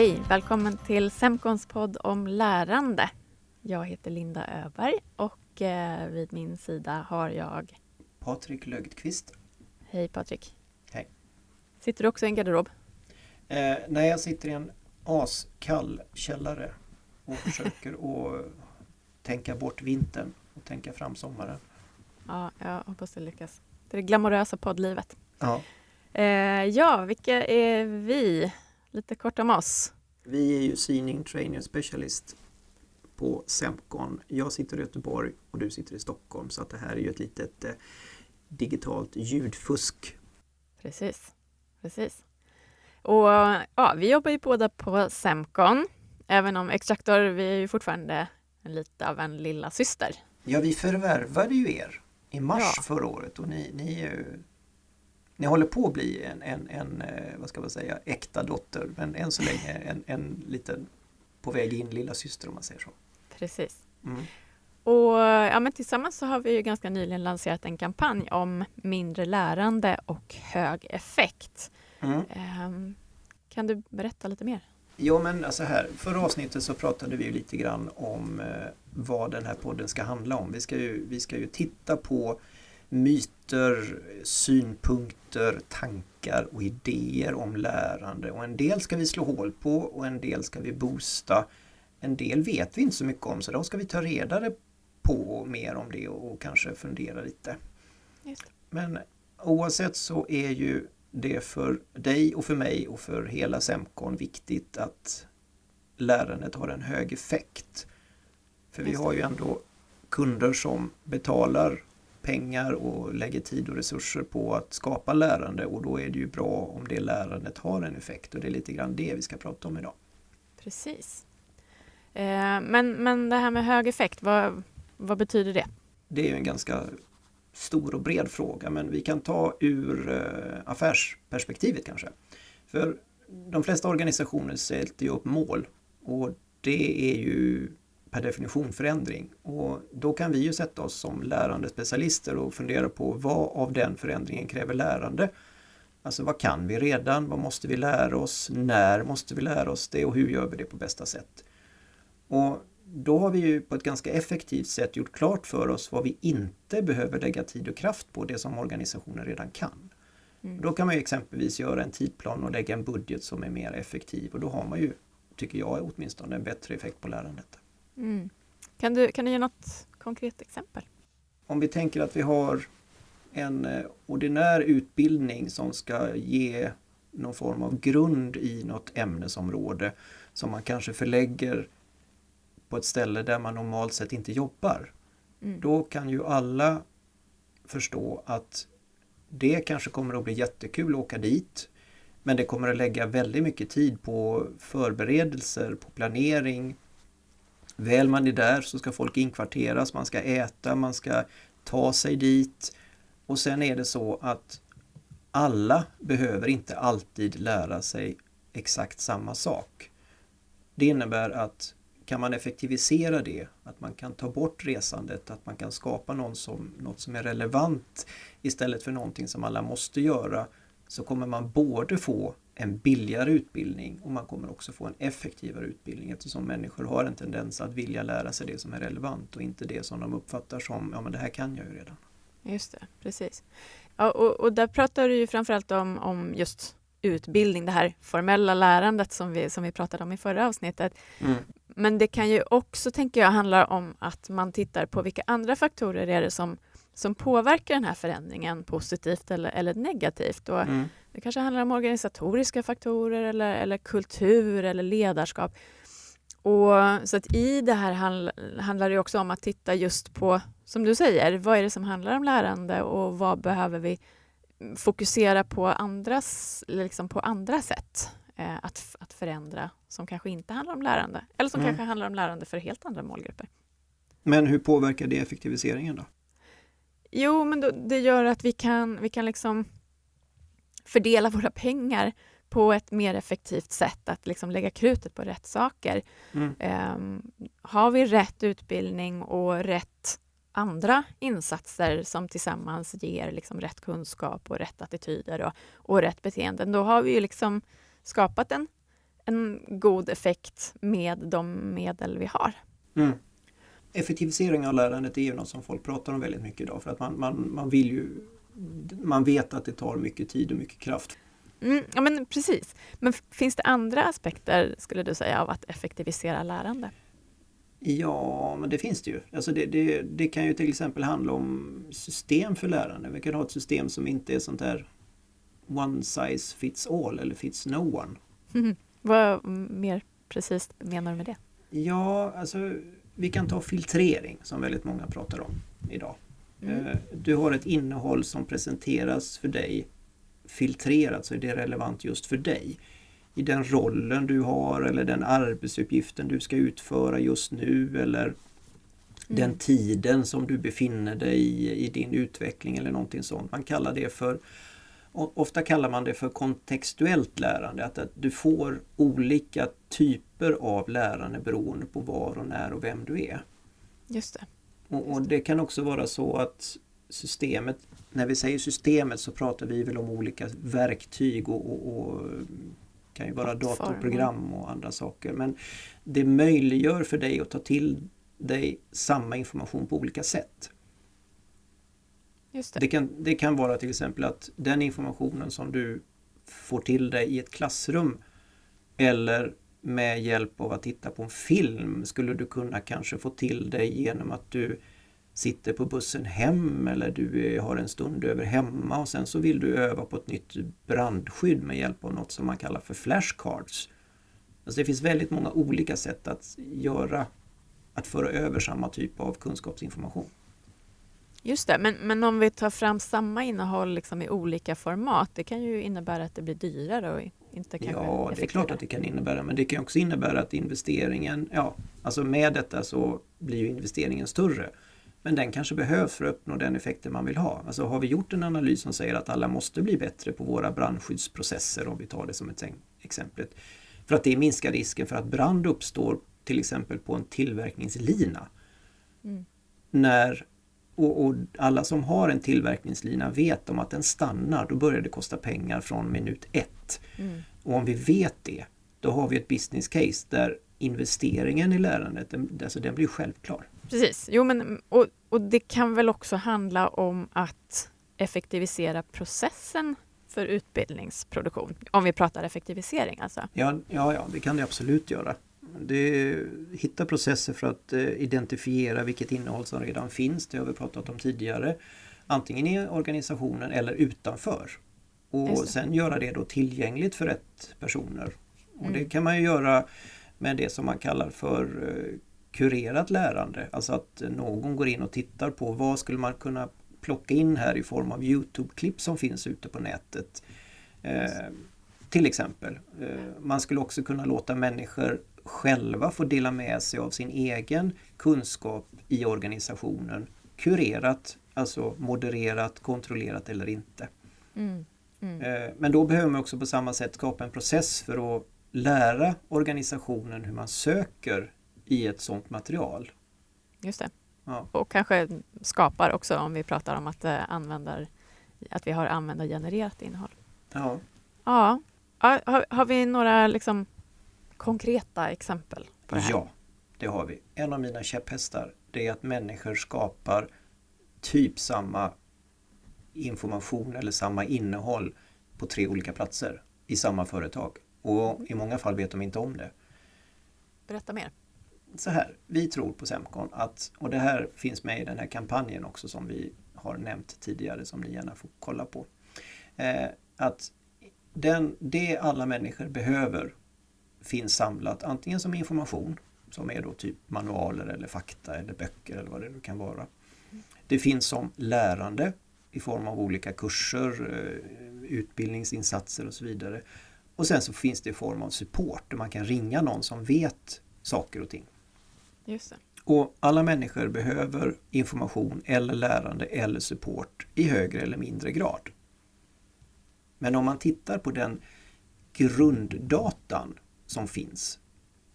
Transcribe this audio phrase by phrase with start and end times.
[0.00, 0.22] Hej!
[0.28, 3.10] Välkommen till Semkons podd om lärande.
[3.60, 7.80] Jag heter Linda Öberg och eh, vid min sida har jag
[8.18, 9.32] Patrik Lögdqvist.
[9.90, 10.56] Hej Patrik!
[10.92, 11.08] Hej!
[11.80, 12.68] Sitter du också i en garderob?
[13.48, 14.72] Eh, nej, jag sitter i en
[15.04, 16.70] askall källare
[17.24, 18.46] och försöker att
[19.22, 21.58] tänka bort vintern och tänka fram sommaren.
[22.28, 23.60] Ja, jag hoppas det lyckas.
[23.88, 25.16] Det är det glamorösa poddlivet.
[25.38, 25.60] Ja.
[26.12, 28.52] Eh, ja, vilka är vi?
[28.90, 29.92] Lite kort om oss.
[30.22, 32.36] Vi är ju Seaning Trainer Specialist
[33.16, 34.20] på Semcon.
[34.28, 37.10] Jag sitter i Göteborg och du sitter i Stockholm så att det här är ju
[37.10, 37.70] ett litet eh,
[38.48, 40.16] digitalt ljudfusk.
[40.82, 41.32] Precis,
[41.80, 42.24] precis.
[43.02, 43.28] Och
[43.74, 45.86] ja, vi jobbar ju båda på Semcon,
[46.26, 48.28] även om Extractor, vi är ju fortfarande
[48.64, 50.14] lite av en lilla syster.
[50.44, 52.82] Ja, vi förvärvade ju er i mars Ja.
[52.82, 54.42] förra året och ni, ni, är ju-
[55.40, 58.90] ni håller på att bli en, en, en, eh, vad ska man säga, äkta dotter
[58.96, 60.86] men än så länge en, en liten
[61.42, 62.90] på väg in lilla syster om man säger så.
[63.38, 63.76] Precis.
[64.04, 64.22] Mm.
[64.84, 69.24] Och ja, men tillsammans så har vi ju ganska nyligen lanserat en kampanj om mindre
[69.24, 71.70] lärande och hög effekt.
[72.00, 72.22] Mm.
[72.30, 72.94] Ehm,
[73.48, 74.60] kan du berätta lite mer?
[74.96, 78.46] Ja men alltså här, förra avsnittet så pratade vi ju lite grann om eh,
[78.94, 80.52] vad den här podden ska handla om.
[80.52, 82.40] Vi ska ju, vi ska ju titta på
[82.90, 88.30] myter, synpunkter, tankar och idéer om lärande.
[88.30, 91.46] Och en del ska vi slå hål på och en del ska vi boosta.
[92.00, 94.50] En del vet vi inte så mycket om så då ska vi ta reda
[95.02, 97.56] på mer om det och kanske fundera lite.
[98.70, 98.98] Men
[99.42, 104.76] oavsett så är ju det för dig och för mig och för hela Semcon viktigt
[104.76, 105.26] att
[105.96, 107.86] lärandet har en hög effekt.
[108.70, 109.60] För vi har ju ändå
[110.08, 111.82] kunder som betalar
[112.22, 116.26] pengar och lägger tid och resurser på att skapa lärande och då är det ju
[116.26, 119.36] bra om det lärandet har en effekt och det är lite grann det vi ska
[119.36, 119.92] prata om idag.
[120.62, 121.26] Precis.
[122.14, 124.62] Ehm, men, men det här med hög effekt, vad,
[124.96, 125.66] vad betyder det?
[126.08, 126.82] Det är ju en ganska
[127.52, 132.08] stor och bred fråga men vi kan ta ur eh, affärsperspektivet kanske.
[132.66, 132.96] För
[133.50, 135.66] de flesta organisationer sätter ju upp mål
[136.04, 136.30] och
[136.60, 137.68] det är ju
[138.10, 139.30] per definition förändring.
[139.42, 143.72] Och då kan vi ju sätta oss som lärande specialister och fundera på vad av
[143.72, 145.30] den förändringen kräver lärande.
[146.02, 147.28] Alltså vad kan vi redan?
[147.28, 148.50] Vad måste vi lära oss?
[148.54, 151.44] När måste vi lära oss det och hur gör vi det på bästa sätt?
[152.28, 156.04] Och då har vi ju på ett ganska effektivt sätt gjort klart för oss vad
[156.04, 159.90] vi inte behöver lägga tid och kraft på, det som organisationen redan kan.
[160.42, 160.60] Mm.
[160.60, 164.32] Då kan man exempelvis göra en tidplan och lägga en budget som är mer effektiv
[164.32, 164.92] och då har man ju,
[165.36, 167.59] tycker jag åtminstone, en bättre effekt på lärandet.
[168.00, 168.30] Mm.
[168.78, 170.82] Kan, du, kan du ge något konkret exempel?
[171.46, 172.66] Om vi tänker att vi har
[173.32, 176.70] en eh, ordinär utbildning som ska ge
[177.10, 179.92] någon form av grund i något ämnesområde
[180.32, 181.68] som man kanske förlägger
[182.68, 184.92] på ett ställe där man normalt sett inte jobbar.
[185.42, 185.60] Mm.
[185.60, 186.82] Då kan ju alla
[187.64, 188.66] förstå att
[189.28, 191.68] det kanske kommer att bli jättekul att åka dit.
[192.22, 196.76] Men det kommer att lägga väldigt mycket tid på förberedelser, på planering.
[197.80, 201.24] Väl man är där så ska folk inkvarteras, man ska äta, man ska
[201.64, 202.76] ta sig dit.
[203.26, 204.60] Och sen är det så att
[205.30, 208.16] alla behöver inte alltid lära sig
[208.52, 209.90] exakt samma sak.
[210.74, 211.74] Det innebär att
[212.04, 216.36] kan man effektivisera det, att man kan ta bort resandet, att man kan skapa någon
[216.36, 218.06] som, något som är relevant
[218.42, 220.46] istället för någonting som alla måste göra,
[220.88, 225.64] så kommer man både få en billigare utbildning och man kommer också få en effektivare
[225.64, 229.42] utbildning eftersom människor har en tendens att vilja lära sig det som är relevant och
[229.42, 231.96] inte det som de uppfattar som, ja men det här kan jag ju redan.
[232.42, 233.42] Just det, precis.
[233.96, 238.54] Ja, och, och där pratar du ju framförallt om, om just utbildning, det här formella
[238.54, 240.94] lärandet som vi, som vi pratade om i förra avsnittet.
[241.66, 245.56] Men det kan ju också, tänker jag, handla om att man tittar på vilka andra
[245.56, 246.56] faktorer är det som,
[246.94, 250.48] som påverkar den här förändringen positivt eller, eller negativt.
[250.48, 250.84] Och Mm.
[251.12, 255.52] Det kanske handlar om organisatoriska faktorer eller, eller kultur eller ledarskap.
[256.42, 256.72] Och,
[257.04, 258.28] så att i det här handl,
[258.58, 261.84] handlar det också om att titta just på, som du säger, vad är det som
[261.84, 263.98] handlar om lärande och vad behöver vi
[264.76, 270.74] fokusera på andras, liksom på andra sätt eh, att, att förändra som kanske inte handlar
[270.74, 271.70] om lärande eller som Mm.
[271.70, 273.48] kanske handlar om lärande för helt andra målgrupper.
[274.22, 276.04] Men hur påverkar det effektiviseringen då?
[277.10, 279.64] Jo, men då, det gör att vi kan, vi kan liksom
[280.90, 282.12] fördela våra pengar
[282.48, 286.02] på ett mer effektivt sätt, att liksom lägga krutet på rätt saker.
[286.32, 286.54] Mm.
[286.58, 287.22] Ehm,
[287.62, 290.20] har vi rätt utbildning och rätt
[290.52, 296.72] andra insatser som tillsammans ger liksom rätt kunskap och rätt attityder och, och rätt beteenden,
[296.72, 297.60] då har vi ju liksom
[298.02, 298.68] skapat en,
[299.24, 302.52] en god effekt med de medel vi har.
[302.96, 303.12] Mm.
[303.92, 306.98] Effektivisering av lärandet är ju något som folk pratar om väldigt mycket idag för att
[306.98, 308.06] man, man, man vill ju
[309.02, 311.18] man vet att det tar mycket tid och mycket kraft.
[311.60, 312.74] Mm, ja men precis.
[312.98, 316.90] Men finns det andra aspekter skulle du säga av att effektivisera lärande?
[317.78, 319.20] Ja, men det finns det ju.
[319.32, 323.10] Alltså det, det, det, kan ju till exempel handla om system för lärande.
[323.10, 324.88] Vi kan ha ett system som inte är sånt där
[325.66, 328.16] one size fits all eller fits no one.
[328.54, 328.76] Mm.
[329.02, 331.36] Vad mer precis menar du med det?
[331.70, 332.72] Ja, alltså
[333.14, 335.52] vi kan ta filtrering som väldigt många pratar om
[335.90, 336.14] idag.
[336.62, 336.86] Mm.
[336.86, 339.86] Eh, du har ett innehåll som presenteras för dig
[340.44, 342.78] filtrerat så är det relevant just för dig.
[343.34, 348.36] I den rollen du har eller den arbetsuppgiften du ska utföra just nu eller mm.
[349.26, 353.52] den tiden som du befinner dig i, i din utveckling eller någonting sånt.
[353.52, 354.38] Man kallar det för
[355.12, 361.40] Ofta kallar man det för kontextuellt lärande, att, att du får olika typer av lärande
[361.40, 363.44] beroende på var och när och vem du är.
[364.06, 364.46] Just det.
[364.90, 366.76] Och, och, det kan också vara så att
[367.08, 367.76] systemet,
[368.10, 372.30] när vi säger systemet så pratar vi väl om olika verktyg och, och, och
[373.12, 375.32] kan ju vara datorprogram och andra saker.
[375.32, 375.56] Men
[376.04, 378.08] det möjliggör för dig att ta till
[378.38, 380.70] dig samma information på olika sätt.
[382.52, 382.80] Det.
[382.80, 386.02] Det, kan, det kan vara till exempel att den informationen som du
[386.44, 388.18] får till dig i ett klassrum
[388.96, 393.70] eller med hjälp av att titta på en film skulle du kunna kanske få till
[393.70, 394.80] dig genom att du
[395.34, 399.60] sitter på bussen hem eller du har en stund över hemma och sen så vill
[399.60, 400.56] du öva på ett nytt
[400.86, 403.88] brandskydd med hjälp av något som man kallar för flashcards.
[404.64, 407.26] Alltså det finns väldigt många olika sätt att göra,
[407.94, 410.26] att föra över samma typ av kunskapsinformation.
[411.42, 415.44] Just det, men, men om vi tar fram samma innehåll liksom i olika format, det
[415.44, 417.20] kan ju innebära att det blir dyrare och
[417.52, 420.40] inte kanske Ja, det är klart att det kan innebära, men det kan också innebära
[420.40, 424.70] att investeringen, ja, alltså med detta så blir ju investeringen större.
[425.22, 427.62] Men den kanske behövs för att uppnå den effekten man vill ha.
[427.66, 430.70] Alltså har vi gjort en analys som säger att alla måste bli bättre på våra
[430.72, 432.64] brandskyddsprocesser, om vi tar det som ett
[433.00, 433.46] exempel,
[434.06, 438.48] för att det minskar risken för att brand uppstår till exempel på en tillverkningslina.
[439.24, 439.44] Mm.
[439.90, 440.46] När
[441.04, 445.08] och, och, alla som har en tillverkningslina vet om att den stannar, då börjar det
[445.08, 447.00] kosta pengar från minut ett.
[447.16, 447.42] Mm.
[447.62, 448.64] Och om vi vet det,
[449.00, 453.68] då har vi ett business case där investeringen i lärandet, den, alltså den blir självklar.
[453.90, 459.94] Precis, jo men och, och det kan väl också handla om att effektivisera processen
[460.28, 463.48] för utbildningsproduktion, om vi pratar effektivisering alltså?
[463.52, 465.34] Ja, ja, ja det kan det absolut göra.
[465.80, 466.38] Det,
[466.72, 471.08] hitta processer för att eh, identifiera vilket innehåll som redan finns, det har vi pratat
[471.08, 471.76] om tidigare.
[472.26, 474.70] Antingen i organisationen eller utanför.
[475.30, 478.34] Och sen göra det då tillgängligt för rätt personer.
[478.78, 478.92] Och mm.
[478.92, 479.86] Det kan man ju göra
[480.38, 482.18] med det som man kallar för eh,
[482.50, 483.68] kurerat lärande.
[483.72, 486.68] Alltså att någon går in och tittar på vad skulle man kunna
[487.00, 490.42] plocka in här i form av Youtube-klipp som finns ute på nätet.
[491.02, 491.24] Eh,
[492.10, 492.78] till exempel.
[493.00, 493.08] Eh,
[493.40, 498.88] man skulle också kunna låta människor själva få dela med sig av sin egen kunskap
[499.08, 500.26] i organisationen.
[500.56, 504.08] Kurerat, alltså modererat, kontrollerat eller inte.
[504.54, 504.86] Mm.
[505.20, 505.40] Mm.
[505.40, 509.34] Eh, men då behöver man också på samma sätt skapa en process för att lära
[509.48, 511.52] organisationen hur man söker
[511.86, 513.10] i ett sådant material.
[513.82, 514.10] Just det.
[514.44, 514.68] Ja.
[514.72, 515.28] Och kanske
[515.60, 518.06] skapar också om vi pratar om att, eh, användar,
[518.70, 520.34] att vi har användargenererat innehåll.
[520.72, 520.98] Ja.
[521.44, 521.80] Ja.
[522.22, 523.86] Har, har vi några liksom,
[524.56, 526.30] konkreta exempel på det här?
[526.30, 526.48] Ja,
[526.98, 527.42] det har vi.
[527.54, 530.48] En av mina käpphästar det är att människor skapar
[531.20, 532.12] typ samma
[533.12, 535.14] information eller samma innehåll
[535.56, 537.76] på tre olika platser i samma företag.
[538.02, 539.70] Och i många fall vet de inte om det.
[540.86, 541.30] Berätta mer.
[541.96, 545.26] Så här, vi tror på Semcon att, och det här finns med i den här
[545.26, 549.06] kampanjen också som vi har nämnt tidigare som ni gärna får kolla på.
[549.76, 550.72] Eh, att
[551.32, 553.54] den, det alla människor behöver
[554.20, 556.18] finns samlat antingen som information
[556.50, 560.06] som är då typ manualer eller fakta eller böcker eller vad det nu kan vara.
[560.86, 562.32] Det finns som lärande
[562.70, 566.82] i form av olika kurser, eh, utbildningsinsatser och så vidare.
[567.36, 570.24] Och sen så finns det i form av support där man kan ringa någon som
[570.24, 571.66] vet saker och ting.
[572.44, 572.76] Just det.
[573.04, 578.80] Och alla människor behöver information eller lärande eller support i högre eller mindre grad.
[580.42, 581.60] Men om man tittar på den
[582.32, 583.74] grunddatan
[584.06, 584.78] som finns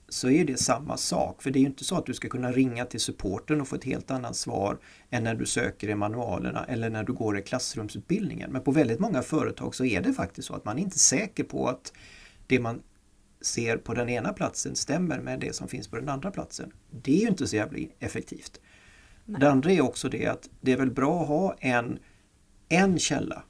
[0.10, 1.42] så är det samma sak.
[1.42, 3.76] För det är ju inte så att du ska kunna ringa till supporten och få
[3.76, 7.42] ett helt annat svar än när du söker i manualerna eller när du går i
[7.42, 8.52] klassrumsutbildningen.
[8.52, 11.44] Men på väldigt många företag så är det faktiskt så att man är inte säker
[11.44, 11.94] på att
[12.48, 12.82] det man
[13.42, 16.72] ser på den ena platsen stämmer med det som finns på den andra platsen.
[16.92, 18.62] Det är ju inte så jävla effektivt.
[19.26, 19.40] Nej.
[19.40, 22.00] Det andra är också det att det är väl bra att ha en,
[22.70, 23.44] en källa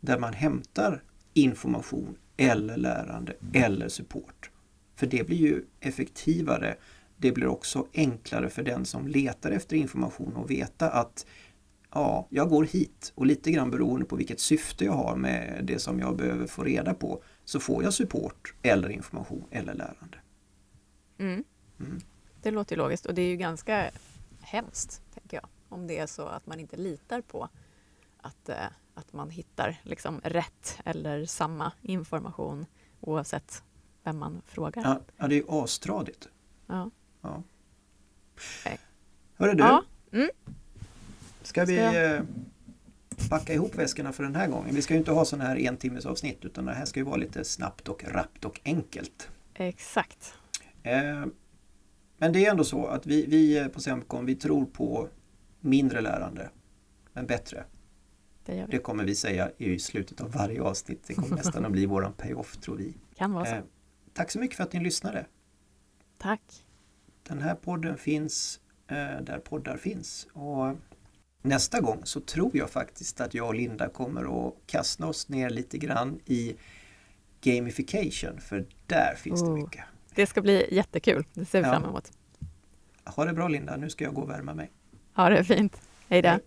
[0.00, 1.02] där man hämtar
[1.34, 4.50] information eller lärande eller support.
[4.96, 6.76] För det blir ju effektivare.
[7.16, 11.26] Det blir också enklare för den som letar efter information att veta att
[11.90, 15.78] ja, jag går hit och lite grann beroende på vilket syfte jag har med det
[15.78, 20.18] som jag behöver få reda på så får jag support eller information eller lärande.
[21.18, 21.44] Mm.
[21.80, 22.00] Mm.
[22.42, 23.90] Det låter logiskt och det är ju ganska
[24.40, 27.48] hemskt, tänker jag, om det är så att man inte litar på
[28.16, 28.56] att, eh,
[28.96, 32.66] att man hittar liksom rätt eller samma information
[33.00, 33.62] oavsett
[34.04, 34.82] vem man frågar.
[34.82, 36.28] Ja, ja det är ju astradigt.
[36.66, 36.90] Ja.
[37.22, 37.42] ja.
[39.36, 39.84] Hörru du, ja.
[40.12, 40.28] Mm.
[41.42, 42.14] ska vi jag...
[42.14, 42.22] Eh,
[43.30, 44.74] packa ihop väskorna för den här gången?
[44.74, 47.06] Vi ska ju inte ha sådana här en timmes avsnitt utan det här ska ju
[47.06, 49.28] vara lite snabbt och rappt och enkelt.
[49.54, 50.34] Exakt.
[50.82, 51.24] Eh,
[52.18, 55.08] men det är ändå så att vi, vi på Semcon, vi tror på
[55.60, 56.50] mindre lärande,
[57.12, 57.64] men bättre.
[58.46, 61.04] Det, det, kommer vi säga i slutet av varje avsnitt.
[61.06, 62.94] Det kommer nästan att bli våran payoff tror vi.
[63.16, 63.54] Kan vara så.
[63.54, 63.62] Eh,
[64.12, 65.26] tack så mycket för att ni lyssnade.
[66.18, 66.42] Tack.
[67.22, 70.26] Den här podden finns eh, där poddar finns.
[70.32, 70.76] Och
[71.42, 75.50] nästa gång så tror jag faktiskt att jag och Linda kommer att kasta oss ner
[75.50, 76.56] lite grann i
[77.40, 79.84] gamification för där finns oh, det mycket.
[80.14, 81.24] Det ska bli jättekul.
[81.34, 81.72] Det ser vi ja.
[81.72, 82.12] fram emot.
[83.04, 84.70] Ha det bra Linda, nu ska jag gå och värma mig.
[85.14, 85.80] Ha det fint.
[86.08, 86.38] Hej då.